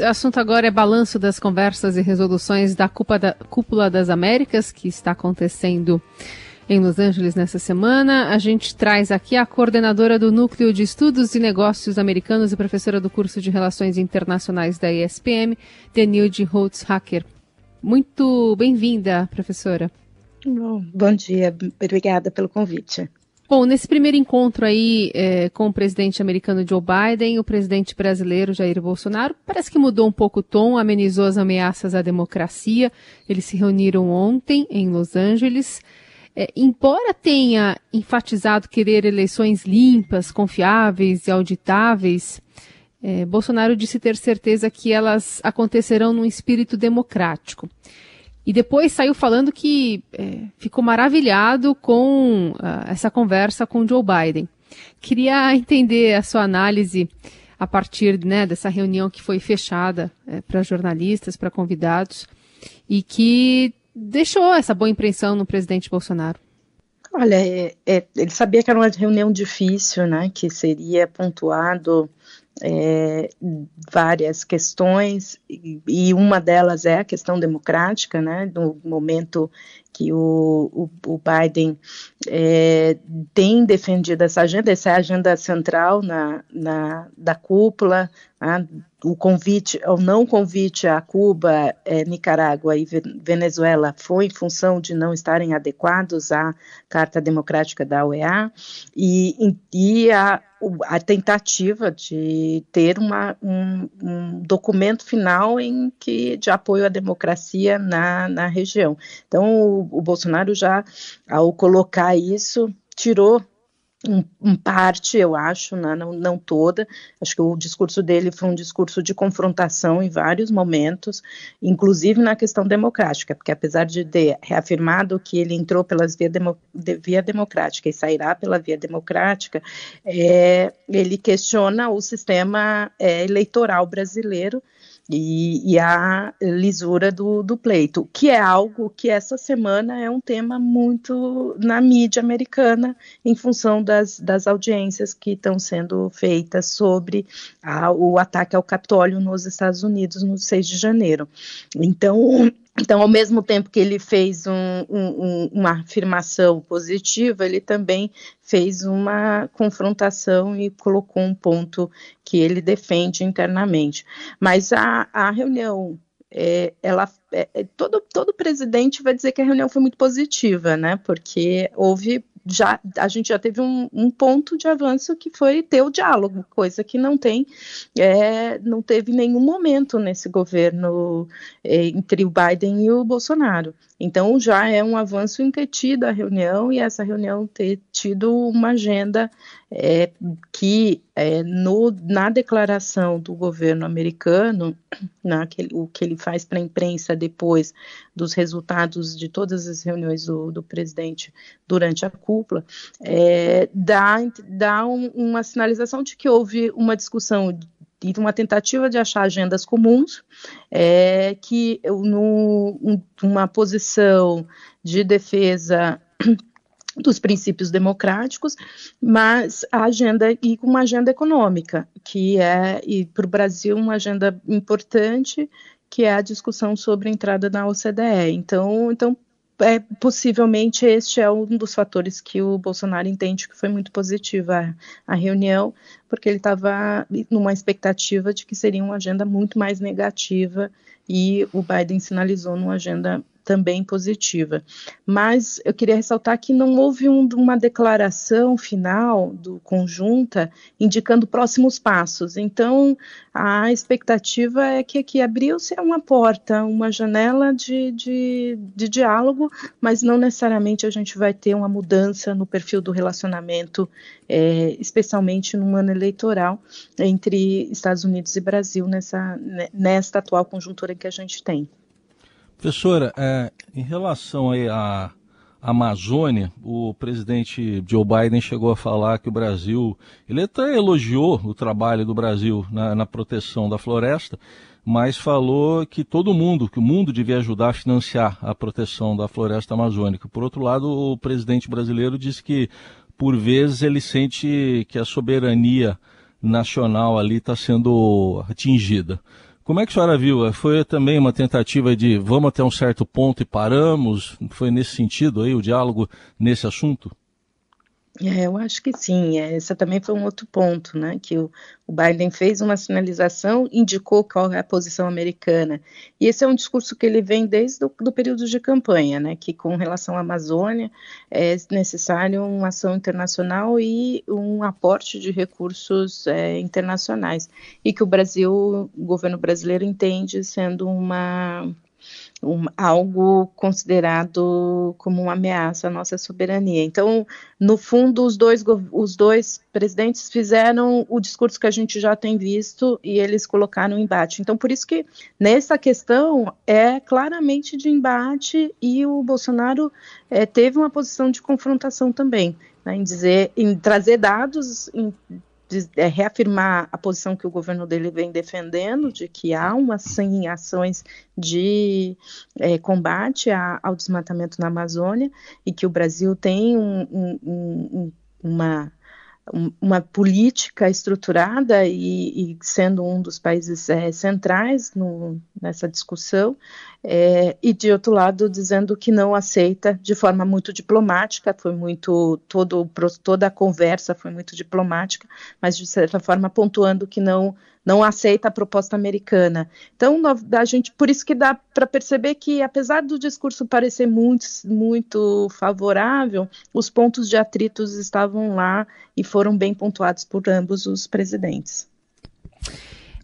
O 0.00 0.04
assunto 0.06 0.40
agora 0.40 0.66
é 0.66 0.72
balanço 0.72 1.20
das 1.20 1.38
conversas 1.38 1.96
e 1.96 2.02
resoluções 2.02 2.74
da 2.74 2.88
Cúpula 2.88 3.88
das 3.88 4.10
Américas, 4.10 4.72
que 4.72 4.88
está 4.88 5.12
acontecendo 5.12 6.02
em 6.68 6.80
Los 6.80 6.98
Angeles 6.98 7.36
nessa 7.36 7.60
semana. 7.60 8.30
A 8.30 8.38
gente 8.38 8.74
traz 8.74 9.12
aqui 9.12 9.36
a 9.36 9.46
coordenadora 9.46 10.18
do 10.18 10.32
Núcleo 10.32 10.72
de 10.72 10.82
Estudos 10.82 11.36
e 11.36 11.38
Negócios 11.38 11.96
Americanos 11.96 12.52
e 12.52 12.56
professora 12.56 13.00
do 13.00 13.08
curso 13.08 13.40
de 13.40 13.50
Relações 13.50 13.96
Internacionais 13.96 14.80
da 14.80 14.92
ESPM, 14.92 15.56
Denilde 15.94 16.42
Holtz 16.42 16.82
Hacker. 16.82 17.24
Muito 17.80 18.56
bem-vinda, 18.56 19.28
professora. 19.30 19.88
Bom, 20.44 20.84
bom 20.92 21.14
dia, 21.14 21.56
obrigada 21.80 22.32
pelo 22.32 22.48
convite. 22.48 23.08
Bom, 23.56 23.66
nesse 23.66 23.86
primeiro 23.86 24.16
encontro 24.16 24.66
aí 24.66 25.12
é, 25.14 25.48
com 25.48 25.68
o 25.68 25.72
presidente 25.72 26.20
americano 26.20 26.66
Joe 26.68 26.80
Biden, 26.82 27.38
o 27.38 27.44
presidente 27.44 27.94
brasileiro 27.94 28.52
Jair 28.52 28.82
Bolsonaro 28.82 29.32
parece 29.46 29.70
que 29.70 29.78
mudou 29.78 30.08
um 30.08 30.12
pouco 30.12 30.40
o 30.40 30.42
tom, 30.42 30.76
amenizou 30.76 31.24
as 31.24 31.38
ameaças 31.38 31.94
à 31.94 32.02
democracia. 32.02 32.90
Eles 33.28 33.44
se 33.44 33.56
reuniram 33.56 34.10
ontem 34.10 34.66
em 34.68 34.90
Los 34.90 35.14
Angeles. 35.14 35.80
É, 36.34 36.48
embora 36.56 37.14
tenha 37.14 37.76
enfatizado 37.92 38.68
querer 38.68 39.04
eleições 39.04 39.64
limpas, 39.64 40.32
confiáveis 40.32 41.28
e 41.28 41.30
auditáveis, 41.30 42.42
é, 43.00 43.24
Bolsonaro 43.24 43.76
disse 43.76 44.00
ter 44.00 44.16
certeza 44.16 44.68
que 44.68 44.90
elas 44.90 45.40
acontecerão 45.44 46.12
num 46.12 46.24
espírito 46.24 46.76
democrático. 46.76 47.68
E 48.46 48.52
depois 48.52 48.92
saiu 48.92 49.14
falando 49.14 49.50
que 49.50 50.02
é, 50.12 50.40
ficou 50.58 50.84
maravilhado 50.84 51.74
com 51.74 52.50
uh, 52.52 52.90
essa 52.90 53.10
conversa 53.10 53.66
com 53.66 53.86
Joe 53.86 54.02
Biden. 54.02 54.48
Queria 55.00 55.54
entender 55.54 56.14
a 56.14 56.22
sua 56.22 56.42
análise 56.42 57.08
a 57.58 57.66
partir 57.66 58.22
né, 58.24 58.46
dessa 58.46 58.68
reunião 58.68 59.08
que 59.08 59.22
foi 59.22 59.38
fechada 59.38 60.10
é, 60.26 60.40
para 60.40 60.62
jornalistas, 60.62 61.36
para 61.36 61.50
convidados, 61.50 62.26
e 62.88 63.02
que 63.02 63.72
deixou 63.94 64.52
essa 64.52 64.74
boa 64.74 64.88
impressão 64.88 65.36
no 65.36 65.46
presidente 65.46 65.88
Bolsonaro. 65.88 66.38
Olha, 67.12 67.36
é, 67.36 67.74
é, 67.86 68.04
ele 68.16 68.30
sabia 68.30 68.62
que 68.62 68.70
era 68.70 68.78
uma 68.78 68.88
reunião 68.88 69.30
difícil, 69.30 70.06
né, 70.06 70.30
que 70.34 70.50
seria 70.50 71.06
pontuado 71.06 72.10
é, 72.62 73.28
várias 73.90 74.44
questões, 74.44 75.38
e, 75.50 75.80
e, 75.86 76.14
uma 76.14 76.40
delas 76.40 76.84
é 76.84 77.00
a 77.00 77.04
questão 77.04 77.38
democrática, 77.38 78.20
né, 78.20 78.50
no 78.54 78.80
momento 78.84 79.50
que 79.92 80.12
o, 80.12 80.70
o, 80.72 81.14
o 81.14 81.20
Biden 81.20 81.78
é, 82.28 82.96
tem 83.32 83.64
defendido 83.64 84.22
essa 84.22 84.42
agenda, 84.42 84.72
essa 84.72 84.90
é 84.90 84.92
a 84.92 84.98
agenda 84.98 85.36
central 85.36 86.02
na, 86.02 86.44
na 86.52 87.08
da 87.16 87.34
cúpula, 87.34 88.10
né, 88.40 88.68
o 89.04 89.14
convite, 89.14 89.80
ou 89.86 90.00
não 90.00 90.24
convite 90.24 90.88
a 90.88 91.00
Cuba, 91.00 91.74
é, 91.84 92.04
Nicarágua 92.04 92.76
e 92.76 92.86
Venezuela 93.22 93.94
foi 93.96 94.26
em 94.26 94.30
função 94.30 94.80
de 94.80 94.94
não 94.94 95.12
estarem 95.12 95.54
adequados 95.54 96.32
à 96.32 96.54
Carta 96.88 97.20
Democrática 97.20 97.84
da 97.84 98.04
OEA 98.04 98.50
e, 98.96 99.56
e 99.72 100.10
a, 100.10 100.42
a 100.84 101.00
tentativa 101.00 101.90
de 101.90 102.64
ter 102.70 102.98
uma, 102.98 103.36
um, 103.42 103.88
um, 104.02 104.42
documento 104.42 105.04
final 105.04 105.60
em 105.60 105.92
que 105.98 106.36
de 106.36 106.50
apoio 106.50 106.86
à 106.86 106.88
democracia 106.88 107.78
na, 107.78 108.28
na 108.28 108.46
região. 108.46 108.96
Então, 109.26 109.44
o, 109.60 109.88
o 109.90 110.02
Bolsonaro 110.02 110.54
já, 110.54 110.84
ao 111.28 111.52
colocar 111.52 112.16
isso, 112.16 112.72
tirou 112.96 113.42
um, 114.08 114.24
um, 114.40 114.56
parte, 114.56 115.16
eu 115.16 115.34
acho, 115.34 115.76
né, 115.76 115.94
não, 115.94 116.12
não 116.12 116.38
toda. 116.38 116.86
Acho 117.20 117.34
que 117.34 117.42
o 117.42 117.56
discurso 117.56 118.02
dele 118.02 118.30
foi 118.30 118.48
um 118.48 118.54
discurso 118.54 119.02
de 119.02 119.14
confrontação 119.14 120.02
em 120.02 120.08
vários 120.08 120.50
momentos, 120.50 121.22
inclusive 121.62 122.20
na 122.20 122.36
questão 122.36 122.66
democrática, 122.66 123.34
porque 123.34 123.52
apesar 123.52 123.84
de 123.84 124.04
ter 124.04 124.38
reafirmado 124.42 125.18
que 125.18 125.38
ele 125.38 125.54
entrou 125.54 125.82
pela 125.82 126.06
via, 126.06 126.28
demo, 126.28 126.56
de, 126.74 126.96
via 126.96 127.22
democrática 127.22 127.88
e 127.88 127.92
sairá 127.92 128.34
pela 128.34 128.58
via 128.58 128.76
democrática, 128.76 129.62
é, 130.04 130.72
ele 130.88 131.16
questiona 131.16 131.88
o 131.90 132.00
sistema 132.00 132.90
é, 132.98 133.24
eleitoral 133.24 133.86
brasileiro 133.86 134.62
e, 135.10 135.72
e 135.72 135.78
a 135.78 136.32
lisura 136.40 137.12
do, 137.12 137.42
do, 137.42 137.56
pleito, 137.56 138.08
que 138.12 138.30
é 138.30 138.40
algo 138.40 138.90
que 138.96 139.10
essa 139.10 139.36
semana 139.36 140.00
é 140.00 140.08
um 140.08 140.20
tema 140.20 140.58
muito 140.58 141.54
na 141.58 141.80
mídia 141.80 142.22
americana, 142.22 142.96
em 143.24 143.34
função 143.34 143.82
das, 143.82 144.18
das 144.18 144.46
audiências 144.46 145.12
que 145.12 145.32
estão 145.32 145.58
sendo 145.58 146.08
feitas 146.10 146.66
sobre 146.66 147.26
a, 147.62 147.90
o 147.90 148.18
ataque 148.18 148.56
ao 148.56 148.62
Capitólio 148.62 149.20
nos 149.20 149.44
Estados 149.44 149.82
Unidos 149.82 150.22
no 150.22 150.38
6 150.38 150.66
de 150.66 150.76
janeiro. 150.76 151.28
Então, 151.76 152.50
então, 152.80 153.00
ao 153.00 153.08
mesmo 153.08 153.40
tempo 153.40 153.70
que 153.70 153.78
ele 153.78 154.00
fez 154.00 154.46
um, 154.48 154.84
um, 154.88 155.50
uma 155.52 155.80
afirmação 155.80 156.60
positiva, 156.60 157.46
ele 157.46 157.60
também 157.60 158.10
fez 158.42 158.82
uma 158.82 159.48
confrontação 159.52 160.56
e 160.56 160.70
colocou 160.70 161.22
um 161.22 161.34
ponto 161.34 161.88
que 162.24 162.38
ele 162.38 162.60
defende 162.60 163.22
internamente. 163.22 164.04
Mas 164.40 164.72
a, 164.72 165.08
a 165.12 165.30
reunião, 165.30 165.96
é, 166.28 166.72
ela, 166.82 167.08
é, 167.30 167.48
é 167.54 167.64
todo, 167.76 168.02
todo 168.12 168.34
presidente 168.34 169.04
vai 169.04 169.14
dizer 169.14 169.30
que 169.30 169.40
a 169.40 169.44
reunião 169.44 169.68
foi 169.68 169.80
muito 169.80 169.96
positiva, 169.96 170.76
né? 170.76 170.96
Porque 170.96 171.70
houve 171.76 172.24
já 172.46 172.78
a 172.98 173.08
gente 173.08 173.28
já 173.28 173.38
teve 173.38 173.60
um, 173.60 173.88
um, 173.92 174.10
ponto 174.10 174.56
de 174.58 174.68
avanço 174.68 175.16
que 175.16 175.30
foi 175.30 175.62
ter 175.62 175.82
o 175.82 175.90
diálogo, 175.90 176.44
coisa 176.50 176.84
que 176.84 176.98
não 176.98 177.16
tem, 177.16 177.46
é, 177.98 178.58
não 178.58 178.82
teve 178.82 179.12
nenhum 179.12 179.40
momento 179.40 179.98
nesse 179.98 180.28
governo 180.28 181.26
é, 181.62 181.86
entre 181.86 182.24
o 182.24 182.30
Biden 182.30 182.84
e 182.84 182.90
o 182.90 183.04
Bolsonaro. 183.04 183.74
Então 183.98 184.38
já 184.38 184.68
é 184.68 184.84
um 184.84 184.96
avanço 184.96 185.40
em 185.42 185.50
ter 185.50 185.66
tido 185.66 186.04
a 186.04 186.10
reunião 186.10 186.72
e 186.72 186.78
essa 186.78 187.02
reunião 187.02 187.46
ter 187.46 187.80
tido 187.90 188.36
uma 188.36 188.70
agenda 188.70 189.30
é, 189.76 190.12
que 190.52 191.02
é, 191.16 191.42
no, 191.42 191.90
na 191.90 192.30
declaração 192.30 193.18
do 193.18 193.34
governo 193.34 193.84
americano, 193.84 194.76
naquele, 195.22 195.70
o 195.72 195.88
que 195.88 196.04
ele 196.04 196.16
faz 196.16 196.44
para 196.44 196.58
a 196.58 196.62
imprensa 196.62 197.16
depois 197.16 197.74
dos 198.14 198.34
resultados 198.34 199.18
de 199.18 199.28
todas 199.28 199.66
as 199.66 199.82
reuniões 199.82 200.26
do, 200.26 200.52
do 200.52 200.62
presidente 200.62 201.34
durante 201.66 202.06
a 202.06 202.10
cúpula, 202.10 202.64
é, 203.02 203.68
dá, 203.74 204.18
dá 204.48 204.86
um, 204.86 205.08
uma 205.08 205.42
sinalização 205.42 206.04
de 206.04 206.16
que 206.16 206.28
houve 206.28 206.70
uma 206.76 206.96
discussão 206.96 207.58
e 208.00 208.12
uma 208.18 208.32
tentativa 208.32 208.88
de 208.88 208.98
achar 208.98 209.22
agendas 209.22 209.64
comuns, 209.64 210.22
é, 210.70 211.36
que 211.40 211.80
no, 211.84 212.78
um, 212.82 213.02
uma 213.22 213.48
posição 213.48 214.46
de 214.84 215.02
defesa 215.02 216.00
dos 216.96 217.18
princípios 217.18 217.70
democráticos, 217.70 218.56
mas 219.00 219.64
a 219.70 219.84
agenda 219.84 220.32
e 220.42 220.58
uma 220.62 220.80
agenda 220.80 221.10
econômica, 221.10 221.88
que 222.04 222.38
é 222.38 222.80
e 222.86 223.04
para 223.04 223.26
o 223.26 223.28
Brasil 223.28 223.76
uma 223.76 223.94
agenda 223.94 224.40
importante, 224.46 225.50
que 225.90 226.04
é 226.04 226.12
a 226.12 226.20
discussão 226.20 226.76
sobre 226.76 227.08
a 227.08 227.12
entrada 227.12 227.50
na 227.50 227.66
OCDE. 227.66 228.32
Então, 228.32 228.90
então 228.92 229.16
é, 229.60 229.78
possivelmente 230.00 230.84
este 230.84 231.20
é 231.20 231.30
um 231.30 231.46
dos 231.46 231.74
fatores 231.74 232.20
que 232.20 232.42
o 232.42 232.58
Bolsonaro 232.58 233.06
entende 233.06 233.48
que 233.48 233.56
foi 233.56 233.68
muito 233.68 233.92
positiva 233.92 234.74
a, 235.06 235.12
a 235.12 235.14
reunião, 235.14 235.72
porque 236.08 236.28
ele 236.28 236.38
estava 236.38 237.06
numa 237.30 237.52
expectativa 237.52 238.34
de 238.34 238.46
que 238.46 238.54
seria 238.54 238.82
uma 238.82 238.96
agenda 238.96 239.24
muito 239.24 239.58
mais 239.58 239.78
negativa 239.80 240.70
e 241.08 241.46
o 241.52 241.62
Biden 241.62 242.00
sinalizou 242.00 242.56
numa 242.56 242.74
agenda 242.74 243.22
também 243.44 243.84
positiva. 243.84 244.62
Mas 245.06 245.60
eu 245.64 245.74
queria 245.74 245.96
ressaltar 245.96 246.38
que 246.40 246.52
não 246.52 246.76
houve 246.76 247.08
um, 247.08 247.28
uma 247.34 247.56
declaração 247.56 248.56
final 248.56 249.32
do 249.34 249.60
conjunta 249.60 250.50
indicando 250.80 251.26
próximos 251.26 251.78
passos. 251.78 252.36
Então, 252.36 252.96
a 253.32 253.70
expectativa 253.70 254.64
é 254.64 254.82
que 254.82 254.98
aqui 254.98 255.20
abriu-se 255.20 255.74
uma 255.78 256.00
porta, 256.00 256.64
uma 256.64 256.90
janela 256.90 257.52
de, 257.52 257.92
de, 257.92 258.58
de 258.74 258.88
diálogo, 258.88 259.50
mas 259.80 260.02
não 260.02 260.16
necessariamente 260.16 260.86
a 260.86 260.90
gente 260.90 261.18
vai 261.18 261.34
ter 261.34 261.54
uma 261.54 261.68
mudança 261.68 262.34
no 262.34 262.46
perfil 262.46 262.80
do 262.80 262.92
relacionamento, 262.92 263.88
é, 264.28 264.76
especialmente 264.80 265.56
num 265.56 265.76
ano 265.76 265.90
eleitoral 265.90 266.62
entre 266.98 267.70
Estados 267.70 268.04
Unidos 268.04 268.34
e 268.36 268.40
Brasil 268.40 268.86
nessa, 268.86 269.38
nesta 269.72 270.20
atual 270.20 270.44
conjuntura 270.44 270.94
que 270.94 271.06
a 271.06 271.10
gente 271.10 271.42
tem. 271.42 271.68
Professora, 272.56 273.12
é, 273.16 273.52
em 273.74 273.82
relação 273.82 274.52
à 274.70 275.10
Amazônia, 275.60 276.52
o 276.62 276.94
presidente 276.94 277.82
Joe 277.86 278.04
Biden 278.04 278.40
chegou 278.40 278.70
a 278.70 278.76
falar 278.76 279.18
que 279.18 279.28
o 279.28 279.32
Brasil, 279.32 279.98
ele 280.28 280.42
até 280.42 280.76
elogiou 280.76 281.40
o 281.42 281.54
trabalho 281.54 282.04
do 282.04 282.14
Brasil 282.14 282.66
na, 282.70 282.94
na 282.94 283.06
proteção 283.06 283.68
da 283.68 283.78
floresta, 283.78 284.38
mas 284.84 285.16
falou 285.16 285.86
que 285.86 286.04
todo 286.04 286.34
mundo, 286.34 286.68
que 286.68 286.78
o 286.78 286.82
mundo 286.82 287.12
devia 287.12 287.38
ajudar 287.38 287.70
a 287.70 287.72
financiar 287.72 288.38
a 288.42 288.54
proteção 288.54 289.16
da 289.16 289.26
floresta 289.26 289.72
amazônica. 289.72 290.28
Por 290.28 290.42
outro 290.42 290.62
lado, 290.62 290.86
o 290.86 291.16
presidente 291.16 291.70
brasileiro 291.70 292.18
disse 292.18 292.42
que, 292.42 292.68
por 293.16 293.34
vezes, 293.34 293.80
ele 293.80 294.02
sente 294.02 294.86
que 294.90 294.98
a 294.98 295.04
soberania 295.04 295.98
nacional 296.42 297.18
ali 297.18 297.36
está 297.36 297.56
sendo 297.56 298.44
atingida. 298.46 299.18
Como 299.64 299.80
é 299.80 299.86
que 299.86 299.92
a 299.92 299.94
senhora 299.94 300.18
viu? 300.18 300.52
Foi 300.52 300.84
também 300.84 301.18
uma 301.18 301.32
tentativa 301.32 301.96
de 301.96 302.18
vamos 302.18 302.48
até 302.48 302.62
um 302.62 302.70
certo 302.70 303.06
ponto 303.06 303.42
e 303.42 303.46
paramos? 303.46 304.36
Foi 304.50 304.70
nesse 304.70 304.94
sentido 304.94 305.40
aí 305.40 305.54
o 305.54 305.62
diálogo 305.62 306.06
nesse 306.38 306.66
assunto? 306.66 307.10
É, 308.20 308.46
eu 308.46 308.56
acho 308.56 308.80
que 308.80 308.92
sim. 308.96 309.40
É, 309.40 309.56
esse 309.56 309.74
também 309.74 310.00
foi 310.00 310.14
um 310.14 310.22
outro 310.24 310.46
ponto, 310.46 310.96
né? 310.96 311.18
Que 311.20 311.36
o, 311.36 311.50
o, 311.84 311.92
Biden 311.92 312.30
fez 312.30 312.60
uma 312.60 312.76
sinalização, 312.76 313.68
indicou 313.72 314.22
qual 314.22 314.52
é 314.52 314.58
a 314.58 314.64
posição 314.64 315.08
americana. 315.08 315.80
E 316.20 316.26
esse 316.28 316.44
é 316.44 316.46
um 316.46 316.54
discurso 316.54 316.94
que 316.94 317.06
ele 317.06 317.20
vem 317.20 317.44
desde 317.44 317.84
o 317.84 317.92
do 318.00 318.12
período 318.12 318.46
de 318.46 318.60
campanha, 318.60 319.18
né? 319.18 319.34
Que 319.34 319.52
com 319.52 319.74
relação 319.74 320.16
à 320.16 320.20
Amazônia 320.20 320.92
é 321.28 321.56
necessário 321.72 322.44
uma 322.44 322.68
ação 322.68 322.94
internacional 322.94 323.80
e 323.80 324.22
um 324.28 324.62
aporte 324.62 325.18
de 325.18 325.32
recursos 325.32 326.26
é, 326.28 326.60
internacionais. 326.60 327.48
E 327.84 327.92
que 327.92 328.02
o 328.04 328.06
Brasil, 328.06 328.88
o 328.96 329.04
governo 329.04 329.38
brasileiro 329.38 329.84
entende 329.84 330.44
sendo 330.44 330.88
uma 330.88 331.74
um, 332.42 332.66
algo 332.76 333.50
considerado 333.56 334.94
como 334.98 335.22
uma 335.22 335.32
ameaça 335.32 335.88
à 335.88 335.90
nossa 335.90 336.18
soberania. 336.18 336.84
Então, 336.84 337.26
no 337.58 337.76
fundo, 337.76 338.24
os 338.24 338.36
dois, 338.36 338.64
os 338.92 339.16
dois 339.16 339.60
presidentes 339.72 340.30
fizeram 340.30 341.06
o 341.08 341.20
discurso 341.20 341.58
que 341.58 341.66
a 341.66 341.70
gente 341.70 341.98
já 341.98 342.14
tem 342.14 342.36
visto 342.36 342.98
e 343.02 343.18
eles 343.18 343.46
colocaram 343.46 343.98
embate. 343.98 344.42
Então, 344.42 344.56
por 344.56 344.70
isso 344.70 344.86
que 344.86 345.06
nessa 345.38 345.78
questão 345.78 346.52
é 346.66 347.00
claramente 347.00 347.76
de 347.76 347.88
embate 347.88 348.74
e 348.80 349.06
o 349.06 349.22
Bolsonaro 349.22 349.90
é, 350.30 350.44
teve 350.44 350.78
uma 350.78 350.90
posição 350.90 351.30
de 351.30 351.40
confrontação 351.40 352.12
também. 352.12 352.56
Né, 352.84 352.96
em 352.96 353.02
dizer, 353.02 353.50
em 353.56 353.74
trazer 353.74 354.18
dados, 354.18 354.90
em 354.92 355.12
é, 355.96 356.06
reafirmar 356.06 356.88
a 356.92 356.98
posição 356.98 357.36
que 357.36 357.46
o 357.46 357.50
governo 357.50 357.86
dele 357.86 358.10
vem 358.10 358.30
defendendo, 358.30 359.12
de 359.12 359.28
que 359.28 359.54
há 359.54 359.74
uma 359.74 359.98
sim 359.98 360.46
ações 360.46 361.04
de 361.36 362.16
é, 362.58 362.78
combate 362.78 363.50
a, 363.50 363.80
ao 363.82 363.96
desmatamento 363.96 364.60
na 364.60 364.68
Amazônia 364.68 365.30
e 365.64 365.72
que 365.72 365.86
o 365.86 365.90
Brasil 365.90 366.36
tem 366.36 366.76
um, 366.76 367.02
um, 367.10 367.38
um, 367.42 368.12
uma 368.42 368.92
uma 369.80 370.00
política 370.00 370.88
estruturada 370.88 371.84
e, 371.84 372.52
e, 372.52 372.58
sendo 372.62 373.04
um 373.04 373.20
dos 373.20 373.38
países 373.38 373.88
é, 373.90 374.10
centrais 374.10 374.94
no, 374.94 375.38
nessa 375.60 375.86
discussão, 375.86 376.56
é, 377.06 377.54
e 377.62 377.74
de 377.74 377.92
outro 377.92 378.12
lado 378.12 378.48
dizendo 378.48 378.96
que 378.96 379.12
não 379.12 379.34
aceita 379.34 379.98
de 380.02 380.14
forma 380.14 380.42
muito 380.42 380.72
diplomática, 380.72 381.54
foi 381.56 381.74
muito 381.74 382.38
todo, 382.48 382.90
toda 383.22 383.46
a 383.46 383.50
conversa 383.50 384.14
foi 384.14 384.30
muito 384.30 384.56
diplomática, 384.56 385.28
mas 385.60 385.76
de 385.76 385.86
certa 385.86 386.18
forma 386.18 386.48
pontuando 386.48 387.06
que 387.06 387.20
não 387.20 387.54
não 387.84 388.02
aceita 388.02 388.48
a 388.48 388.50
proposta 388.50 388.96
americana. 388.96 389.68
Então, 389.94 390.22
a 390.52 390.64
gente, 390.64 390.90
por 390.92 391.10
isso 391.10 391.22
que 391.22 391.34
dá 391.34 391.52
para 391.52 391.86
perceber 391.86 392.34
que, 392.36 392.62
apesar 392.62 393.02
do 393.02 393.18
discurso 393.18 393.66
parecer 393.66 394.06
muito, 394.06 394.46
muito 394.64 395.48
favorável, 395.50 396.48
os 396.72 396.88
pontos 396.88 397.28
de 397.28 397.36
atritos 397.36 397.92
estavam 397.98 398.54
lá 398.54 398.86
e 399.14 399.22
foram 399.22 399.54
bem 399.54 399.74
pontuados 399.74 400.24
por 400.24 400.48
ambos 400.48 400.86
os 400.86 401.06
presidentes. 401.06 401.86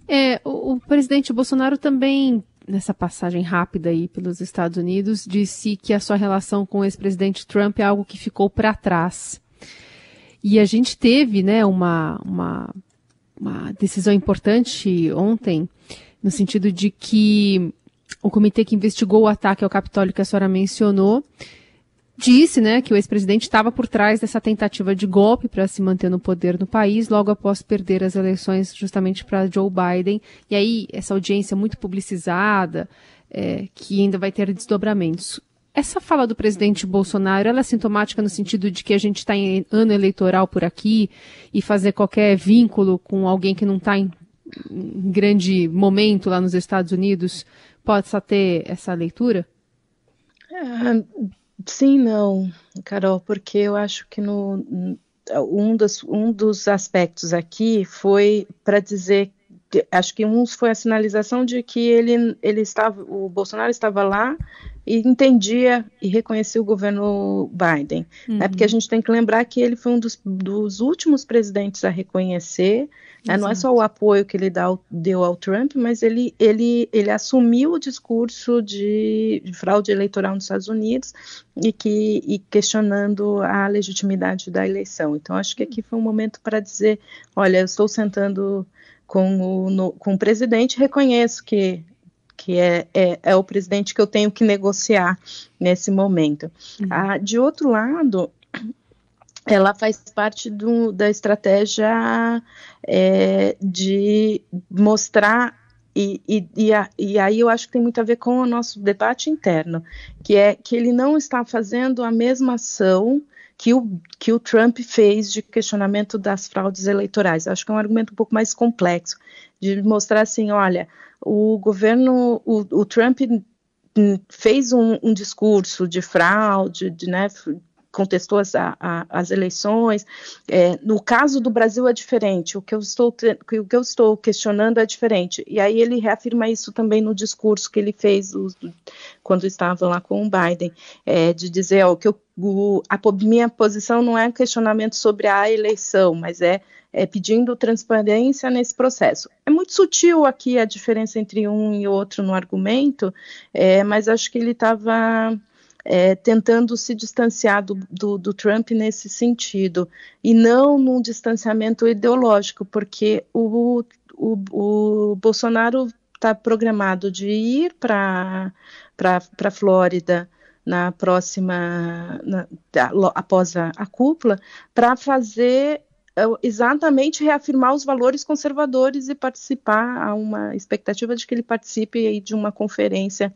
É, 0.06 0.38
o, 0.44 0.74
o 0.74 0.80
presidente 0.80 1.32
Bolsonaro 1.32 1.78
também 1.78 2.44
nessa 2.70 2.94
passagem 2.94 3.42
rápida 3.42 3.90
aí 3.90 4.08
pelos 4.08 4.40
Estados 4.40 4.76
Unidos, 4.76 5.24
disse 5.26 5.76
que 5.76 5.92
a 5.92 6.00
sua 6.00 6.16
relação 6.16 6.64
com 6.64 6.78
o 6.78 6.84
ex-presidente 6.84 7.46
Trump 7.46 7.78
é 7.78 7.82
algo 7.82 8.04
que 8.04 8.18
ficou 8.18 8.48
para 8.48 8.74
trás. 8.74 9.40
E 10.42 10.58
a 10.58 10.64
gente 10.64 10.96
teve, 10.96 11.42
né, 11.42 11.64
uma, 11.66 12.20
uma 12.24 12.74
uma 13.40 13.72
decisão 13.72 14.12
importante 14.12 15.10
ontem, 15.12 15.66
no 16.22 16.30
sentido 16.30 16.70
de 16.70 16.90
que 16.90 17.72
o 18.22 18.30
comitê 18.30 18.64
que 18.64 18.74
investigou 18.74 19.22
o 19.22 19.26
ataque 19.26 19.64
ao 19.64 19.70
Capitólio 19.70 20.12
que 20.12 20.20
a 20.20 20.24
senhora 20.24 20.48
mencionou 20.48 21.24
disse 22.20 22.60
né, 22.60 22.82
que 22.82 22.92
o 22.92 22.96
ex-presidente 22.96 23.42
estava 23.42 23.72
por 23.72 23.88
trás 23.88 24.20
dessa 24.20 24.40
tentativa 24.40 24.94
de 24.94 25.06
golpe 25.06 25.48
para 25.48 25.66
se 25.66 25.80
manter 25.80 26.10
no 26.10 26.18
poder 26.18 26.58
no 26.58 26.66
país, 26.66 27.08
logo 27.08 27.30
após 27.30 27.62
perder 27.62 28.04
as 28.04 28.14
eleições 28.14 28.74
justamente 28.74 29.24
para 29.24 29.46
Joe 29.46 29.70
Biden. 29.70 30.20
E 30.48 30.54
aí, 30.54 30.86
essa 30.92 31.14
audiência 31.14 31.56
muito 31.56 31.78
publicizada, 31.78 32.88
é, 33.30 33.68
que 33.74 34.00
ainda 34.00 34.18
vai 34.18 34.30
ter 34.30 34.52
desdobramentos. 34.52 35.40
Essa 35.72 36.00
fala 36.00 36.26
do 36.26 36.34
presidente 36.34 36.84
Bolsonaro, 36.84 37.48
ela 37.48 37.60
é 37.60 37.62
sintomática 37.62 38.20
no 38.20 38.28
sentido 38.28 38.70
de 38.70 38.84
que 38.84 38.92
a 38.92 38.98
gente 38.98 39.18
está 39.18 39.34
em 39.34 39.64
ano 39.70 39.92
eleitoral 39.92 40.46
por 40.46 40.64
aqui 40.64 41.08
e 41.54 41.62
fazer 41.62 41.92
qualquer 41.92 42.36
vínculo 42.36 42.98
com 42.98 43.26
alguém 43.26 43.54
que 43.54 43.64
não 43.64 43.76
está 43.76 43.96
em, 43.96 44.10
grande 44.70 45.68
momento 45.68 46.28
lá 46.28 46.40
nos 46.40 46.54
Estados 46.54 46.92
Unidos 46.92 47.46
possa 47.84 48.20
ter 48.20 48.64
essa 48.66 48.92
leitura? 48.94 49.46
É, 50.50 51.30
sim, 51.66 51.98
não, 51.98 52.50
Carol, 52.84 53.20
porque 53.20 53.58
eu 53.58 53.76
acho 53.76 54.06
que 54.08 54.20
no, 54.20 54.64
um, 55.32 55.76
dos, 55.76 56.02
um 56.04 56.32
dos 56.32 56.66
aspectos 56.68 57.32
aqui 57.32 57.84
foi 57.84 58.46
para 58.64 58.80
dizer 58.80 59.32
acho 59.90 60.14
que 60.14 60.26
um 60.26 60.44
foi 60.46 60.70
a 60.70 60.74
sinalização 60.74 61.44
de 61.44 61.62
que 61.62 61.80
ele, 61.80 62.36
ele 62.42 62.60
estava, 62.60 63.02
o 63.02 63.28
Bolsonaro 63.28 63.70
estava 63.70 64.02
lá 64.02 64.36
e 64.86 64.96
entendia 65.06 65.84
e 66.02 66.08
reconhecia 66.08 66.60
o 66.60 66.64
governo 66.64 67.48
Biden. 67.52 68.04
Uhum. 68.28 68.38
Né, 68.38 68.48
porque 68.48 68.64
a 68.64 68.68
gente 68.68 68.88
tem 68.88 69.00
que 69.00 69.12
lembrar 69.12 69.44
que 69.44 69.60
ele 69.60 69.76
foi 69.76 69.92
um 69.92 69.98
dos, 70.00 70.20
dos 70.24 70.80
últimos 70.80 71.24
presidentes 71.24 71.84
a 71.84 71.88
reconhecer, 71.88 72.88
né, 73.26 73.36
não 73.36 73.48
é 73.48 73.54
só 73.54 73.72
o 73.72 73.80
apoio 73.80 74.24
que 74.24 74.36
ele 74.36 74.50
dá, 74.50 74.66
deu 74.90 75.24
ao 75.24 75.36
Trump, 75.36 75.72
mas 75.74 76.02
ele, 76.02 76.34
ele, 76.38 76.88
ele 76.92 77.10
assumiu 77.10 77.72
o 77.72 77.78
discurso 77.78 78.62
de, 78.62 79.42
de 79.44 79.52
fraude 79.52 79.92
eleitoral 79.92 80.34
nos 80.34 80.44
Estados 80.44 80.68
Unidos 80.68 81.12
e, 81.56 81.72
que, 81.72 82.22
e 82.26 82.38
questionando 82.38 83.42
a 83.42 83.66
legitimidade 83.68 84.50
da 84.50 84.66
eleição. 84.66 85.16
Então, 85.16 85.36
acho 85.36 85.54
que 85.54 85.62
aqui 85.62 85.82
foi 85.82 85.98
um 85.98 86.02
momento 86.02 86.40
para 86.40 86.60
dizer: 86.60 86.98
olha, 87.36 87.58
eu 87.58 87.64
estou 87.64 87.88
sentando 87.88 88.66
com 89.06 89.40
o, 89.40 89.70
no, 89.70 89.92
com 89.92 90.14
o 90.14 90.18
presidente, 90.18 90.78
reconheço 90.78 91.44
que 91.44 91.84
que 92.36 92.56
é, 92.56 92.86
é, 92.94 93.18
é, 93.22 93.36
o 93.36 93.44
presidente 93.44 93.92
que 93.92 94.00
eu 94.00 94.06
tenho 94.06 94.30
que 94.30 94.42
negociar 94.42 95.18
nesse 95.60 95.90
momento. 95.90 96.50
Uhum. 96.80 96.86
Ah, 96.88 97.18
de 97.18 97.38
outro 97.38 97.68
lado, 97.68 98.30
ela 99.54 99.74
faz 99.74 100.02
parte 100.14 100.50
do, 100.50 100.92
da 100.92 101.08
estratégia 101.08 102.42
é, 102.86 103.56
de 103.60 104.42
mostrar 104.70 105.58
e, 105.94 106.22
e, 106.28 106.48
e, 106.56 106.72
a, 106.72 106.88
e, 106.98 107.18
aí 107.18 107.40
eu 107.40 107.48
acho 107.48 107.66
que 107.66 107.72
tem 107.72 107.82
muito 107.82 108.00
a 108.00 108.04
ver 108.04 108.16
com 108.16 108.38
o 108.38 108.46
nosso 108.46 108.80
debate 108.80 109.28
interno, 109.28 109.82
que 110.22 110.36
é 110.36 110.54
que 110.54 110.76
ele 110.76 110.92
não 110.92 111.16
está 111.16 111.44
fazendo 111.44 112.04
a 112.04 112.10
mesma 112.10 112.54
ação 112.54 113.22
que 113.58 113.74
o, 113.74 114.00
que 114.18 114.32
o 114.32 114.38
Trump 114.38 114.78
fez 114.78 115.30
de 115.30 115.42
questionamento 115.42 116.16
das 116.16 116.48
fraudes 116.48 116.86
eleitorais. 116.86 117.44
Eu 117.44 117.52
acho 117.52 117.64
que 117.66 117.70
é 117.70 117.74
um 117.74 117.78
argumento 117.78 118.12
um 118.12 118.16
pouco 118.16 118.32
mais 118.32 118.54
complexo, 118.54 119.18
de 119.60 119.82
mostrar 119.82 120.22
assim, 120.22 120.50
olha, 120.50 120.88
o 121.20 121.58
governo, 121.58 122.40
o, 122.46 122.60
o 122.70 122.84
Trump 122.86 123.20
fez 124.28 124.72
um, 124.72 124.98
um, 125.02 125.12
discurso 125.12 125.86
de 125.86 126.00
fraude, 126.00 126.88
de, 126.88 127.06
né, 127.06 127.28
contestou 127.92 128.38
as, 128.38 128.54
a, 128.54 128.76
as 129.08 129.30
eleições. 129.30 130.06
É, 130.48 130.78
no 130.82 131.00
caso 131.00 131.40
do 131.40 131.50
Brasil 131.50 131.88
é 131.88 131.92
diferente. 131.92 132.56
O 132.56 132.62
que 132.62 132.74
eu 132.74 132.78
estou 132.78 133.08
o 133.08 133.64
que 133.64 133.76
eu 133.76 133.80
estou 133.80 134.16
questionando 134.16 134.78
é 134.78 134.86
diferente. 134.86 135.44
E 135.46 135.60
aí 135.60 135.80
ele 135.80 136.00
reafirma 136.00 136.48
isso 136.48 136.72
também 136.72 137.00
no 137.00 137.14
discurso 137.14 137.70
que 137.70 137.78
ele 137.78 137.92
fez 137.92 138.34
o, 138.34 138.48
quando 139.22 139.46
estava 139.46 139.88
lá 139.88 140.00
com 140.00 140.24
o 140.24 140.30
Biden, 140.30 140.72
é, 141.04 141.32
de 141.32 141.48
dizer 141.50 141.84
ó, 141.84 141.96
que 141.96 142.08
eu, 142.08 142.18
o, 142.38 142.82
a 142.88 142.98
minha 143.12 143.48
posição 143.48 144.02
não 144.02 144.16
é 144.16 144.30
questionamento 144.30 144.96
sobre 144.96 145.26
a 145.26 145.50
eleição, 145.50 146.14
mas 146.14 146.40
é 146.40 146.60
é, 146.92 147.06
pedindo 147.06 147.54
transparência 147.56 148.50
nesse 148.50 148.74
processo. 148.74 149.28
É 149.46 149.50
muito 149.50 149.72
sutil 149.72 150.26
aqui 150.26 150.58
a 150.58 150.64
diferença 150.64 151.18
entre 151.18 151.46
um 151.46 151.74
e 151.74 151.86
outro 151.86 152.22
no 152.22 152.34
argumento, 152.34 153.14
é, 153.54 153.84
mas 153.84 154.08
acho 154.08 154.30
que 154.30 154.38
ele 154.38 154.50
estava 154.50 155.38
é, 155.84 156.14
tentando 156.14 156.76
se 156.76 156.94
distanciar 156.94 157.64
do, 157.64 157.74
do, 157.90 158.18
do, 158.18 158.34
Trump 158.34 158.70
nesse 158.70 159.08
sentido, 159.08 159.88
e 160.22 160.34
não 160.34 160.78
num 160.78 161.00
distanciamento 161.00 161.86
ideológico, 161.86 162.64
porque 162.64 163.24
o, 163.32 163.82
o, 164.14 164.38
o 164.50 165.16
Bolsonaro 165.16 165.88
está 166.14 166.34
programado 166.34 167.10
de 167.10 167.28
ir 167.28 167.74
para 167.74 168.52
a 169.02 169.50
Flórida 169.50 170.28
na 170.64 170.92
próxima, 170.92 172.20
na, 172.22 172.46
após 173.14 173.56
a, 173.56 173.72
a 173.76 173.86
cúpula, 173.86 174.38
para 174.74 174.94
fazer 174.96 175.82
é, 176.14 176.22
exatamente 176.42 177.24
reafirmar 177.24 177.74
os 177.74 177.84
valores 177.84 178.22
conservadores 178.22 179.08
e 179.08 179.14
participar, 179.14 180.02
há 180.02 180.14
uma 180.14 180.54
expectativa 180.54 181.16
de 181.16 181.26
que 181.26 181.34
ele 181.34 181.42
participe 181.42 182.20
de 182.20 182.34
uma 182.34 182.52
conferência 182.52 183.34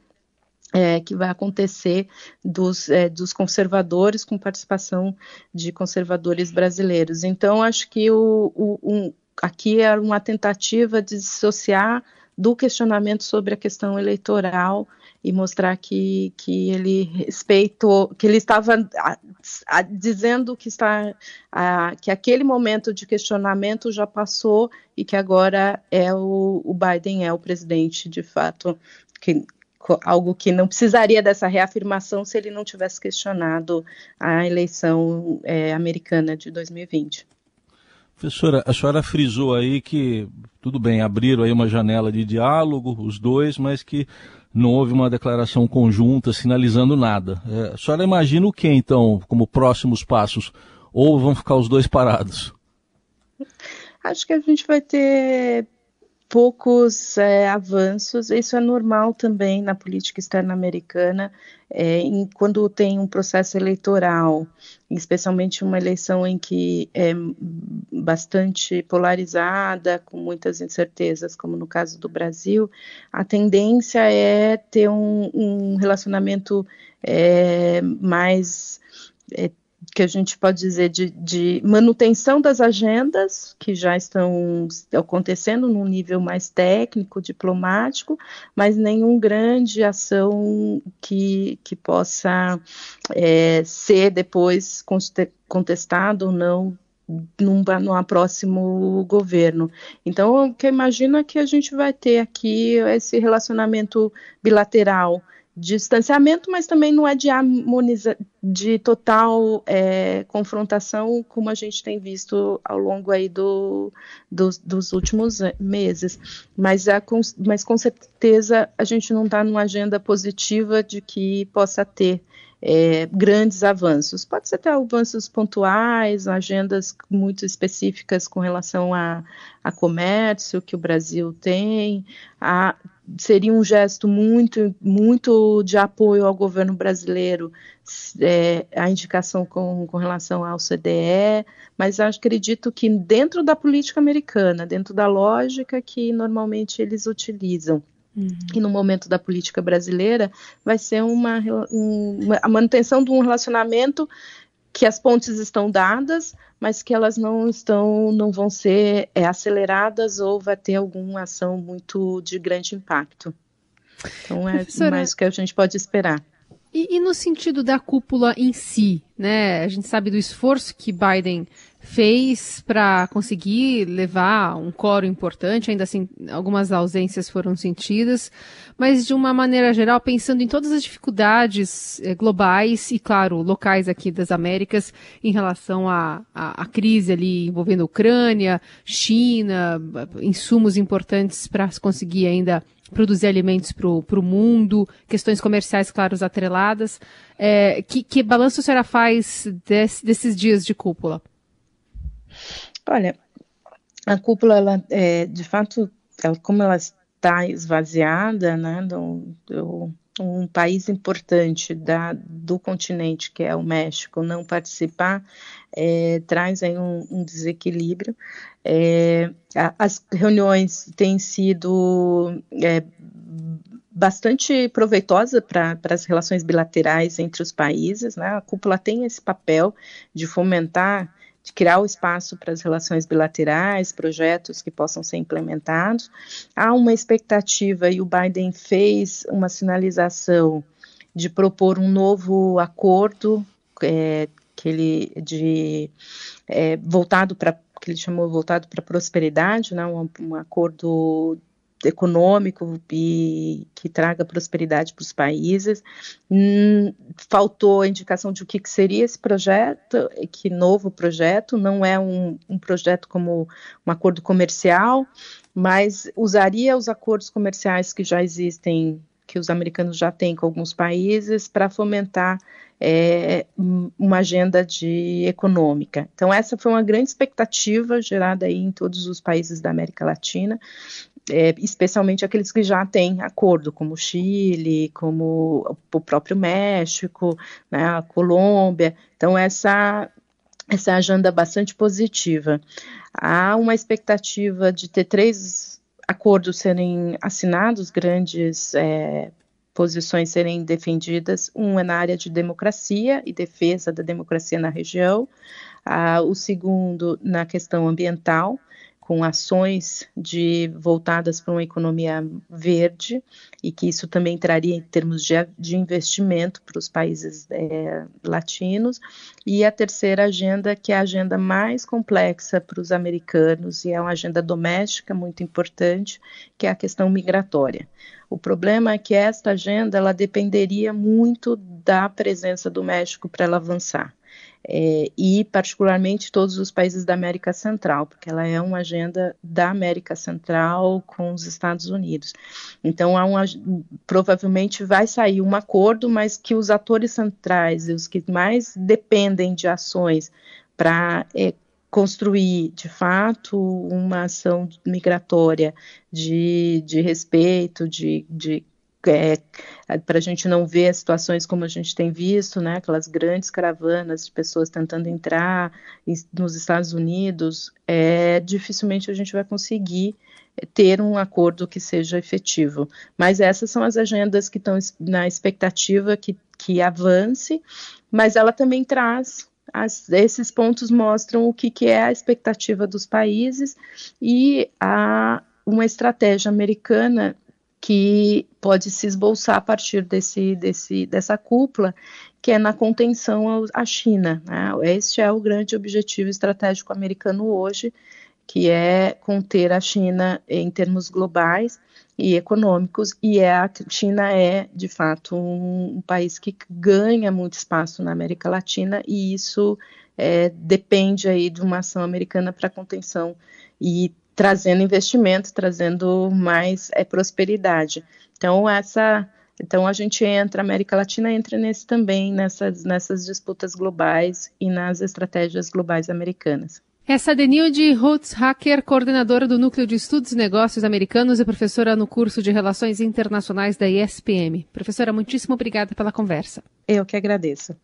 é, 0.75 0.99
que 0.99 1.14
vai 1.14 1.28
acontecer 1.28 2.09
dos, 2.45 2.88
é, 2.88 3.09
dos 3.09 3.33
conservadores 3.33 4.25
com 4.25 4.37
participação 4.37 5.16
de 5.54 5.71
conservadores 5.71 6.50
brasileiros. 6.50 7.23
Então, 7.23 7.62
acho 7.62 7.88
que 7.88 8.11
o, 8.11 8.52
o 8.57 8.78
um, 8.83 9.12
aqui 9.40 9.81
é 9.81 9.97
uma 9.97 10.19
tentativa 10.19 11.00
de 11.00 11.16
dissociar 11.16 12.02
do 12.37 12.57
questionamento 12.57 13.23
sobre 13.23 13.54
a 13.54 13.57
questão 13.57 13.97
eleitoral 13.97 14.88
e 15.23 15.33
mostrar 15.33 15.76
que, 15.76 16.35
que 16.37 16.71
ele 16.71 17.04
respeitou, 17.04 18.09
que 18.09 18.26
ele 18.26 18.37
estava 18.37 18.75
a, 18.99 19.16
a, 19.69 19.83
dizendo 19.83 20.57
que 20.57 20.69
está 20.69 21.14
a, 21.52 21.95
que 22.00 22.11
aquele 22.11 22.43
momento 22.43 22.93
de 22.93 23.07
questionamento 23.07 23.93
já 23.93 24.09
passou 24.09 24.69
e 24.97 25.04
que 25.04 25.14
agora 25.14 25.81
é 25.88 26.12
o, 26.12 26.61
o 26.64 26.75
Biden 26.75 27.25
é 27.25 27.33
o 27.33 27.38
presidente 27.38 28.09
de 28.09 28.25
fato 28.25 28.76
que 29.21 29.47
algo 30.05 30.35
que 30.35 30.50
não 30.50 30.67
precisaria 30.67 31.23
dessa 31.23 31.47
reafirmação 31.47 32.25
se 32.25 32.38
ele 32.38 32.50
não 32.50 32.64
tivesse 32.64 33.00
questionado 33.00 33.85
a 34.19 34.47
eleição 34.47 35.41
é, 35.45 35.73
americana 35.73 36.37
de 36.37 36.50
2020. 36.50 37.26
Professora, 38.17 38.62
a 38.67 38.73
senhora 38.73 39.03
frisou 39.03 39.55
aí 39.55 39.81
que, 39.81 40.29
tudo 40.61 40.79
bem, 40.79 41.00
abriram 41.00 41.43
aí 41.43 41.53
uma 41.53 41.69
janela 41.69 42.12
de 42.12 42.25
diálogo, 42.25 42.97
os 43.03 43.19
dois, 43.19 43.59
mas 43.59 43.83
que 43.83 44.07
não 44.53 44.71
houve 44.71 44.93
uma 44.93 45.11
declaração 45.11 45.67
conjunta 45.67 46.33
sinalizando 46.33 46.97
nada. 46.97 47.43
É, 47.49 47.75
a 47.75 47.76
senhora 47.76 48.05
imagina 48.05 48.47
o 48.47 48.53
que, 48.53 48.69
então, 48.69 49.21
como 49.26 49.47
próximos 49.47 50.05
passos? 50.05 50.53
Ou 50.93 51.19
vão 51.19 51.35
ficar 51.35 51.57
os 51.57 51.69
dois 51.69 51.88
parados? 51.88 52.55
Acho 54.03 54.26
que 54.26 54.33
a 54.33 54.41
gente 54.41 54.64
vai 54.67 54.81
ter 54.81 55.67
poucos 56.35 57.17
é, 57.17 57.49
avanços. 57.49 58.29
Isso 58.29 58.57
é 58.57 58.61
normal 58.61 59.14
também 59.14 59.62
na 59.62 59.73
política 59.73 60.19
externa 60.19 60.53
americana, 60.53 61.33
é, 61.71 62.00
em, 62.00 62.29
quando 62.35 62.69
tem 62.69 62.99
um 62.99 63.07
processo 63.07 63.57
eleitoral, 63.57 64.45
especialmente 64.91 65.62
uma 65.62 65.79
eleição 65.79 66.26
em 66.26 66.37
que 66.37 66.91
é 66.93 67.12
bastante 67.93 68.83
polarizada, 68.83 70.03
com 70.05 70.17
muitas 70.17 70.61
incertezas, 70.61 71.37
como 71.37 71.57
no 71.57 71.69
caso 71.69 72.00
do 72.00 72.09
Brasil, 72.09 72.69
a 73.12 73.25
tendência 73.25 74.00
é 74.00 74.57
ter 74.57 74.88
um, 74.91 75.31
um 75.33 75.76
relacionamento 75.76 76.67
é, 77.00 77.81
mais 77.81 78.81
é, 79.33 79.53
que 79.93 80.03
a 80.03 80.07
gente 80.07 80.38
pode 80.38 80.61
dizer 80.61 80.88
de, 80.88 81.11
de, 81.11 81.61
manutenção 81.64 82.41
das 82.41 82.61
agendas 82.61 83.57
que 83.59 83.75
já 83.75 83.97
estão 83.97 84.69
acontecendo 84.93 85.69
num 85.69 85.85
nível 85.85 86.21
mais 86.21 86.49
técnico, 86.49 87.21
diplomático, 87.21 88.19
mas 88.55 88.76
nenhum 88.76 89.19
grande 89.19 89.83
ação 89.83 90.81
que, 91.00 91.59
que 91.64 91.75
possa 91.75 92.61
é, 93.11 93.62
ser 93.64 94.11
depois 94.11 94.85
contestado 95.49 96.26
ou 96.26 96.33
não 96.33 96.79
num, 97.41 97.62
próximo 98.07 99.05
governo. 99.09 99.71
Então, 100.07 100.50
o 100.50 100.55
que 100.55 100.67
eu 100.67 100.71
imagino 100.71 101.19
é 101.19 101.25
que 101.25 101.38
a 101.38 101.47
gente 101.47 101.75
vai 101.75 101.93
ter 101.93 102.19
aqui 102.19 102.76
esse 102.76 103.19
relacionamento 103.19 104.12
bilateral 104.43 105.23
distanciamento, 105.57 106.50
mas 106.50 106.67
também 106.67 106.93
não 106.93 107.07
é 107.07 107.14
de, 107.14 107.31
harmoniza, 107.31 108.17
de 108.47 108.79
total 108.79 109.63
é, 109.65 110.25
confrontação, 110.29 111.25
como 111.27 111.49
a 111.49 111.55
gente 111.55 111.83
tem 111.83 111.99
visto 111.99 112.61
ao 112.63 112.77
longo 112.77 113.11
aí 113.11 113.27
do, 113.27 113.91
do, 114.31 114.51
dos 114.63 114.93
últimos 114.93 115.39
meses. 115.59 116.19
Mas, 116.55 116.87
a, 116.87 117.03
mas 117.39 117.65
com 117.65 117.79
certeza 117.79 118.69
a 118.77 118.85
gente 118.85 119.15
não 119.15 119.25
está 119.25 119.43
numa 119.43 119.63
agenda 119.63 119.99
positiva 119.99 120.83
de 120.83 121.01
que 121.01 121.47
possa 121.47 121.87
ter 121.87 122.23
é, 122.61 123.07
grandes 123.11 123.65
avanços. 123.65 124.27
Pode 124.27 124.47
ser 124.47 124.57
até 124.57 124.71
avanços 124.71 125.27
pontuais, 125.27 126.29
agendas 126.29 126.95
muito 127.09 127.47
específicas 127.47 128.29
com 128.29 128.41
relação 128.41 128.93
a, 128.93 129.25
a 129.63 129.73
comércio 129.73 130.61
que 130.61 130.77
o 130.77 130.79
Brasil 130.79 131.35
tem, 131.41 132.05
a, 132.39 132.75
seria 133.19 133.53
um 133.53 133.63
gesto 133.63 134.09
muito, 134.09 134.75
muito 134.81 135.63
de 135.63 135.77
apoio 135.77 136.27
ao 136.27 136.35
governo 136.35 136.73
brasileiro, 136.73 137.53
é, 138.21 138.67
a 138.75 138.88
indicação 138.88 139.45
com, 139.45 139.87
com 139.87 139.97
relação 139.97 140.45
ao 140.45 140.59
CDE, 140.59 141.45
mas 141.76 142.00
acredito 142.00 142.73
que 142.73 142.88
dentro 142.88 143.43
da 143.43 143.55
política 143.55 144.00
americana, 144.00 144.67
dentro 144.67 144.95
da 144.95 145.07
lógica 145.07 145.81
que 145.83 146.12
normalmente 146.12 146.81
eles 146.81 147.07
utilizam, 147.07 147.83
Uhum. 148.17 148.29
E 148.55 148.61
no 148.61 148.71
momento 148.71 149.09
da 149.09 149.19
política 149.19 149.61
brasileira, 149.61 150.31
vai 150.64 150.79
ser 150.79 151.03
uma, 151.03 151.43
uma, 151.69 152.38
a 152.41 152.49
manutenção 152.49 153.03
de 153.03 153.11
um 153.11 153.21
relacionamento 153.21 154.09
que 154.73 154.87
as 154.87 154.99
pontes 154.99 155.38
estão 155.38 155.71
dadas, 155.71 156.35
mas 156.59 156.83
que 156.83 156.95
elas 156.95 157.17
não 157.17 157.49
estão, 157.49 158.12
não 158.12 158.33
vão 158.33 158.50
ser 158.50 159.09
é, 159.14 159.25
aceleradas 159.25 160.19
ou 160.19 160.41
vai 160.41 160.57
ter 160.57 160.76
alguma 160.76 161.23
ação 161.23 161.57
muito 161.57 162.21
de 162.23 162.38
grande 162.38 162.75
impacto. 162.75 163.35
Então 164.25 164.49
é 164.49 164.57
Professora, 164.57 164.91
mais 164.93 165.12
o 165.12 165.17
que 165.17 165.25
a 165.25 165.31
gente 165.31 165.55
pode 165.55 165.76
esperar. 165.76 166.23
E, 166.75 166.97
e, 166.97 166.99
no 166.99 167.14
sentido 167.14 167.62
da 167.62 167.78
cúpula 167.78 168.35
em 168.37 168.52
si, 168.52 169.00
né? 169.16 169.62
A 169.62 169.69
gente 169.69 169.87
sabe 169.87 170.11
do 170.11 170.16
esforço 170.16 170.75
que 170.76 170.90
Biden 170.90 171.47
fez 171.78 172.64
para 172.66 173.07
conseguir 173.12 173.85
levar 173.85 174.57
um 174.57 174.73
coro 174.73 175.07
importante, 175.07 175.71
ainda 175.71 175.85
assim 175.85 176.09
algumas 176.33 176.73
ausências 176.73 177.28
foram 177.28 177.54
sentidas, 177.54 178.33
mas 178.76 179.07
de 179.07 179.14
uma 179.14 179.33
maneira 179.33 179.73
geral, 179.73 180.00
pensando 180.00 180.43
em 180.43 180.49
todas 180.49 180.73
as 180.73 180.83
dificuldades 180.83 182.00
eh, 182.00 182.14
globais 182.16 182.90
e, 182.90 182.99
claro, 182.99 183.40
locais 183.40 183.88
aqui 183.88 184.11
das 184.11 184.33
Américas 184.33 184.93
em 185.23 185.31
relação 185.31 185.88
à, 185.88 186.23
à, 186.35 186.66
crise 186.66 187.12
ali 187.12 187.47
envolvendo 187.47 187.85
Ucrânia, 187.85 188.61
China, 188.85 189.81
insumos 190.21 190.76
importantes 190.76 191.47
para 191.47 191.71
se 191.71 191.81
conseguir 191.81 192.26
ainda 192.26 192.64
produzir 192.95 193.27
alimentos 193.27 193.73
para 193.73 193.89
o 193.89 194.23
mundo, 194.23 194.89
questões 195.07 195.41
comerciais, 195.41 195.91
claro, 195.91 196.17
atreladas. 196.25 197.01
É, 197.39 197.83
que, 197.83 198.03
que 198.03 198.23
balanço 198.23 198.61
a 198.61 198.63
senhora 198.63 198.85
faz 198.85 199.47
desse, 199.67 200.07
desses 200.07 200.35
dias 200.35 200.65
de 200.65 200.75
cúpula? 200.75 201.21
Olha, 202.89 203.17
a 204.07 204.19
cúpula, 204.19 204.57
ela, 204.57 204.85
é, 204.91 205.27
de 205.27 205.45
fato, 205.45 205.91
ela, 206.23 206.37
como 206.37 206.63
ela 206.63 206.77
está 206.77 207.47
esvaziada, 207.47 208.57
né, 208.57 208.83
do, 208.83 209.35
do, 209.47 209.91
um 210.21 210.47
país 210.47 210.88
importante 210.88 211.75
da, 211.75 212.12
do 212.12 212.59
continente, 212.59 213.33
que 213.33 213.42
é 213.42 213.54
o 213.54 213.62
México, 213.62 214.23
não 214.23 214.44
participar, 214.44 215.25
é, 215.76 216.23
traz 216.26 216.62
aí 216.62 216.78
um, 216.78 217.06
um 217.11 217.25
desequilíbrio. 217.25 218.16
É, 218.64 219.30
as 219.78 220.04
reuniões 220.12 220.90
têm 220.97 221.18
sido 221.18 222.42
é, 222.62 222.83
bastante 223.90 224.68
proveitosa 224.68 225.42
para 225.42 225.78
as 225.90 226.04
relações 226.04 226.42
bilaterais 226.42 227.18
entre 227.18 227.42
os 227.42 227.52
países. 227.52 228.16
Né? 228.16 228.26
A 228.26 228.40
cúpula 228.40 228.78
tem 228.78 229.04
esse 229.04 229.21
papel 229.21 229.75
de 230.12 230.26
fomentar 230.26 231.12
de 231.45 231.53
criar 231.53 231.79
o 231.79 231.85
espaço 231.85 232.39
para 232.39 232.55
as 232.55 232.63
relações 232.63 233.05
bilaterais, 233.05 233.93
projetos 233.93 234.63
que 234.63 234.71
possam 234.71 235.03
ser 235.03 235.19
implementados. 235.19 236.11
Há 236.57 236.73
uma 236.73 236.93
expectativa, 236.93 237.91
e 237.91 238.01
o 238.01 238.07
Biden 238.07 238.51
fez 238.51 239.27
uma 239.29 239.51
sinalização 239.51 240.65
de 241.15 241.29
propor 241.29 241.79
um 241.79 241.89
novo 241.89 242.59
acordo 242.59 243.45
é, 243.83 244.27
que 244.57 244.69
ele 244.69 245.13
de 245.23 245.91
é, 246.49 246.77
voltado 246.79 247.37
para 247.37 247.53
que 247.81 247.91
ele 247.91 247.99
chamou 247.99 248.31
voltado 248.31 248.67
para 248.67 248.81
prosperidade, 248.81 249.75
né, 249.75 249.85
um, 249.85 250.09
um 250.19 250.35
acordo 250.35 251.37
econômico 251.88 252.81
e 252.91 253.67
que 253.75 253.88
traga 253.88 254.25
prosperidade 254.25 254.95
para 254.95 255.03
os 255.03 255.12
países. 255.12 255.83
Hum, 256.31 256.93
faltou 257.31 257.83
a 257.83 257.88
indicação 257.88 258.33
de 258.33 258.43
o 258.43 258.47
que, 258.47 258.59
que, 258.59 258.71
seria 258.71 259.05
esse 259.05 259.19
projeto, 259.19 260.09
que 260.31 260.50
novo 260.50 260.91
projeto, 260.91 261.57
não 261.57 261.85
é 261.85 261.99
um, 261.99 262.38
um 262.49 262.59
projeto 262.59 263.09
como 263.09 263.49
um 263.87 263.91
acordo 263.91 264.23
comercial, 264.23 265.07
mas 265.55 266.11
usaria 266.17 266.76
os 266.76 266.88
acordos 266.88 267.31
comerciais 267.31 267.93
que 267.93 268.05
já 268.05 268.23
existem 268.23 269.00
que 269.26 269.38
os 269.38 269.49
americanos 269.49 269.97
já 269.97 270.12
têm 270.12 270.37
com 270.37 270.47
alguns 270.47 270.73
países 270.73 271.49
para 271.49 271.71
fomentar 271.71 272.38
é, 272.81 273.47
uma 273.99 274.19
agenda 274.19 274.64
de 274.64 275.25
econômica. 275.26 276.09
Então 276.14 276.33
essa 276.33 276.57
foi 276.57 276.73
uma 276.73 276.83
grande 276.83 277.09
expectativa 277.09 278.03
gerada 278.03 278.47
aí 278.47 278.57
em 278.57 278.71
todos 278.71 279.07
os 279.07 279.21
países 279.21 279.61
da 279.61 279.71
América 279.71 280.05
Latina 280.05 280.59
é, 281.31 281.54
especialmente 281.59 282.25
aqueles 282.25 282.52
que 282.52 282.62
já 282.62 282.85
têm 282.85 283.23
acordo, 283.23 283.73
como 283.73 283.95
o 283.95 283.97
Chile, 283.97 284.90
como 284.95 285.76
o 285.93 286.00
próprio 286.00 286.37
México, 286.37 287.37
né, 287.71 287.85
a 287.85 288.02
Colômbia. 288.02 288.95
Então, 289.16 289.37
essa, 289.37 290.11
essa 290.69 290.95
agenda 290.95 291.33
bastante 291.33 291.75
positiva. 291.75 292.61
Há 293.12 293.57
uma 293.57 293.75
expectativa 293.75 294.73
de 294.73 294.88
ter 294.88 295.04
três 295.04 295.81
acordos 296.07 296.59
serem 296.59 297.16
assinados, 297.23 297.90
grandes 297.90 298.75
é, 298.75 299.31
posições 299.73 300.28
serem 300.28 300.62
defendidas. 300.62 301.50
Um 301.54 301.81
é 301.81 301.83
na 301.83 301.97
área 301.97 302.16
de 302.16 302.28
democracia 302.28 303.23
e 303.25 303.33
defesa 303.33 303.90
da 303.90 304.02
democracia 304.02 304.59
na 304.59 304.69
região. 304.69 305.26
Ah, 305.85 306.21
o 306.21 306.35
segundo, 306.35 307.19
na 307.23 307.47
questão 307.47 307.88
ambiental 307.88 308.59
com 309.07 309.23
ações 309.23 310.09
de 310.17 310.71
voltadas 310.75 311.39
para 311.39 311.53
uma 311.53 311.63
economia 311.63 312.27
verde 312.49 313.23
e 313.63 313.71
que 313.71 313.87
isso 313.87 314.09
também 314.09 314.39
traria 314.39 314.75
em 314.75 314.81
termos 314.81 315.23
de, 315.23 315.35
de 315.59 315.77
investimento 315.77 316.63
para 316.63 316.79
os 316.79 316.89
países 316.89 317.47
é, 317.51 318.07
latinos. 318.25 318.99
E 319.45 319.63
a 319.63 319.71
terceira 319.71 320.25
agenda 320.25 320.75
que 320.75 320.91
é 320.91 320.97
a 320.97 321.03
agenda 321.03 321.37
mais 321.37 321.85
complexa 321.85 322.63
para 322.63 322.81
os 322.81 322.91
americanos 322.91 323.85
e 323.85 323.93
é 323.93 324.01
uma 324.01 324.13
agenda 324.13 324.41
doméstica 324.41 325.13
muito 325.13 325.43
importante 325.43 326.19
que 326.57 326.67
é 326.67 326.71
a 326.71 326.75
questão 326.75 327.11
migratória. 327.11 327.87
O 328.31 328.39
problema 328.39 328.95
é 328.95 328.99
que 328.99 329.13
esta 329.13 329.51
agenda 329.51 329.99
ela 329.99 330.13
dependeria 330.13 330.95
muito 330.95 331.57
da 331.57 332.09
presença 332.09 332.71
do 332.71 332.83
México 332.83 333.29
para 333.29 333.45
ela 333.45 333.59
avançar 333.59 334.15
é, 334.66 335.11
e 335.16 335.44
particularmente 335.44 336.33
todos 336.33 336.59
os 336.59 336.71
países 336.71 337.04
da 337.04 337.14
América 337.14 337.52
Central, 337.52 338.06
porque 338.06 338.30
ela 338.30 338.47
é 338.47 338.61
uma 338.61 338.78
agenda 338.78 339.37
da 339.42 339.71
América 339.71 340.16
Central 340.16 341.02
com 341.06 341.33
os 341.33 341.47
Estados 341.47 341.87
Unidos. 341.87 342.33
Então, 342.83 343.16
há 343.16 343.25
uma, 343.25 343.44
provavelmente 344.06 344.85
vai 344.85 345.06
sair 345.06 345.40
um 345.40 345.54
acordo, 345.54 346.09
mas 346.09 346.37
que 346.37 346.54
os 346.54 346.71
atores 346.71 347.12
centrais 347.12 347.88
e 347.88 347.92
os 347.92 348.09
que 348.09 348.25
mais 348.30 348.75
dependem 348.76 349.54
de 349.54 349.68
ações 349.68 350.33
para 350.76 351.26
é, 351.35 351.52
construir, 351.90 352.71
de 352.71 352.88
fato, 352.88 353.56
uma 353.56 354.25
ação 354.25 354.68
migratória 354.85 355.75
de, 356.11 356.83
de 356.85 357.00
respeito, 357.00 357.88
de, 357.88 358.26
de 358.28 358.64
é, 359.07 359.39
para 359.99 360.19
a 360.19 360.21
gente 360.21 360.49
não 360.49 360.67
ver 360.67 360.95
situações 360.95 361.47
como 361.47 361.65
a 361.65 361.69
gente 361.69 361.95
tem 361.95 362.11
visto, 362.11 362.61
né, 362.61 362.77
aquelas 362.77 363.07
grandes 363.07 363.51
caravanas 363.51 364.27
de 364.27 364.33
pessoas 364.33 364.69
tentando 364.69 365.09
entrar 365.09 365.73
nos 366.33 366.55
Estados 366.55 366.93
Unidos, 366.93 367.73
é, 367.87 368.41
dificilmente 368.41 369.11
a 369.11 369.15
gente 369.15 369.33
vai 369.33 369.45
conseguir 369.45 370.17
ter 370.73 371.01
um 371.01 371.19
acordo 371.19 371.67
que 371.67 371.81
seja 371.81 372.19
efetivo. 372.19 372.89
Mas 373.19 373.41
essas 373.41 373.71
são 373.71 373.83
as 373.83 373.97
agendas 373.97 374.49
que 374.49 374.59
estão 374.59 374.79
na 375.01 375.27
expectativa 375.27 376.17
que, 376.17 376.37
que 376.57 376.81
avance, 376.81 377.61
mas 378.11 378.37
ela 378.37 378.53
também 378.53 378.85
traz 378.85 379.49
as, 379.73 380.09
esses 380.11 380.53
pontos 380.53 380.91
mostram 380.91 381.49
o 381.49 381.53
que, 381.53 381.69
que 381.71 381.87
é 381.87 382.05
a 382.05 382.13
expectativa 382.13 382.87
dos 382.87 383.05
países 383.05 383.77
e 384.23 384.71
a, 384.79 385.43
uma 385.67 385.85
estratégia 385.85 386.49
americana 386.49 387.37
que 387.85 388.49
pode 388.62 388.91
se 388.91 389.07
esboçar 389.07 389.57
a 389.57 389.61
partir 389.61 390.00
desse, 390.00 390.57
desse, 390.57 391.05
dessa 391.05 391.37
cúpula, 391.37 391.95
que 392.41 392.50
é 392.50 392.59
na 392.59 392.73
contenção 392.73 393.62
à 393.75 393.85
China. 393.85 394.43
Né? 394.47 394.73
Este 394.85 395.21
é 395.21 395.31
o 395.31 395.38
grande 395.38 395.76
objetivo 395.76 396.31
estratégico 396.31 396.95
americano 396.95 397.47
hoje, 397.47 397.93
que 398.47 398.71
é 398.71 399.12
conter 399.21 399.71
a 399.71 399.83
China 399.83 400.41
em 400.49 400.71
termos 400.71 401.11
globais 401.11 401.79
e 402.17 402.37
econômicos, 402.37 403.12
e 403.23 403.38
é, 403.38 403.53
a 403.53 403.71
China 403.91 404.33
é, 404.33 404.67
de 404.75 404.88
fato, 404.88 405.37
um, 405.37 405.99
um 405.99 406.00
país 406.00 406.38
que 406.38 406.57
ganha 406.71 407.31
muito 407.31 407.53
espaço 407.53 408.03
na 408.03 408.12
América 408.12 408.49
Latina, 408.49 409.03
e 409.07 409.35
isso 409.35 409.79
é, 410.17 410.49
depende 410.49 411.29
aí 411.29 411.50
de 411.50 411.61
uma 411.61 411.81
ação 411.81 412.03
americana 412.03 412.50
para 412.50 412.71
contenção 412.71 413.37
e 413.79 414.11
trazendo 414.35 414.83
investimento, 414.83 415.53
trazendo 415.53 416.31
mais 416.31 416.91
é, 416.93 417.05
prosperidade. 417.05 418.05
Então 418.37 418.69
essa, 418.69 419.29
então 419.61 419.87
a 419.87 419.93
gente 419.93 420.25
entra, 420.25 420.62
a 420.62 420.64
América 420.64 420.97
Latina 420.97 421.33
entra 421.33 421.59
nesse 421.59 421.87
também 421.87 422.33
nessas 422.33 422.85
nessas 422.85 423.25
disputas 423.25 423.75
globais 423.75 424.53
e 424.61 424.69
nas 424.69 425.00
estratégias 425.00 425.71
globais 425.71 426.11
americanas. 426.11 426.83
Essa 427.07 427.33
é 427.33 427.35
Denilde 427.35 427.93
Roots 427.93 428.33
Hacker, 428.33 428.83
coordenadora 428.83 429.47
do 429.47 429.59
Núcleo 429.59 429.87
de 429.87 429.95
Estudos 429.95 430.33
e 430.33 430.37
Negócios 430.37 430.85
Americanos 430.85 431.38
e 431.38 431.45
professora 431.45 431.95
no 431.95 432.07
curso 432.07 432.43
de 432.43 432.50
Relações 432.50 432.99
Internacionais 432.99 433.76
da 433.76 433.87
ISPM. 433.87 434.67
Professora, 434.73 435.12
muitíssimo 435.12 435.53
obrigada 435.53 435.95
pela 435.95 436.11
conversa. 436.11 436.64
Eu 436.88 437.05
que 437.05 437.14
agradeço. 437.14 437.77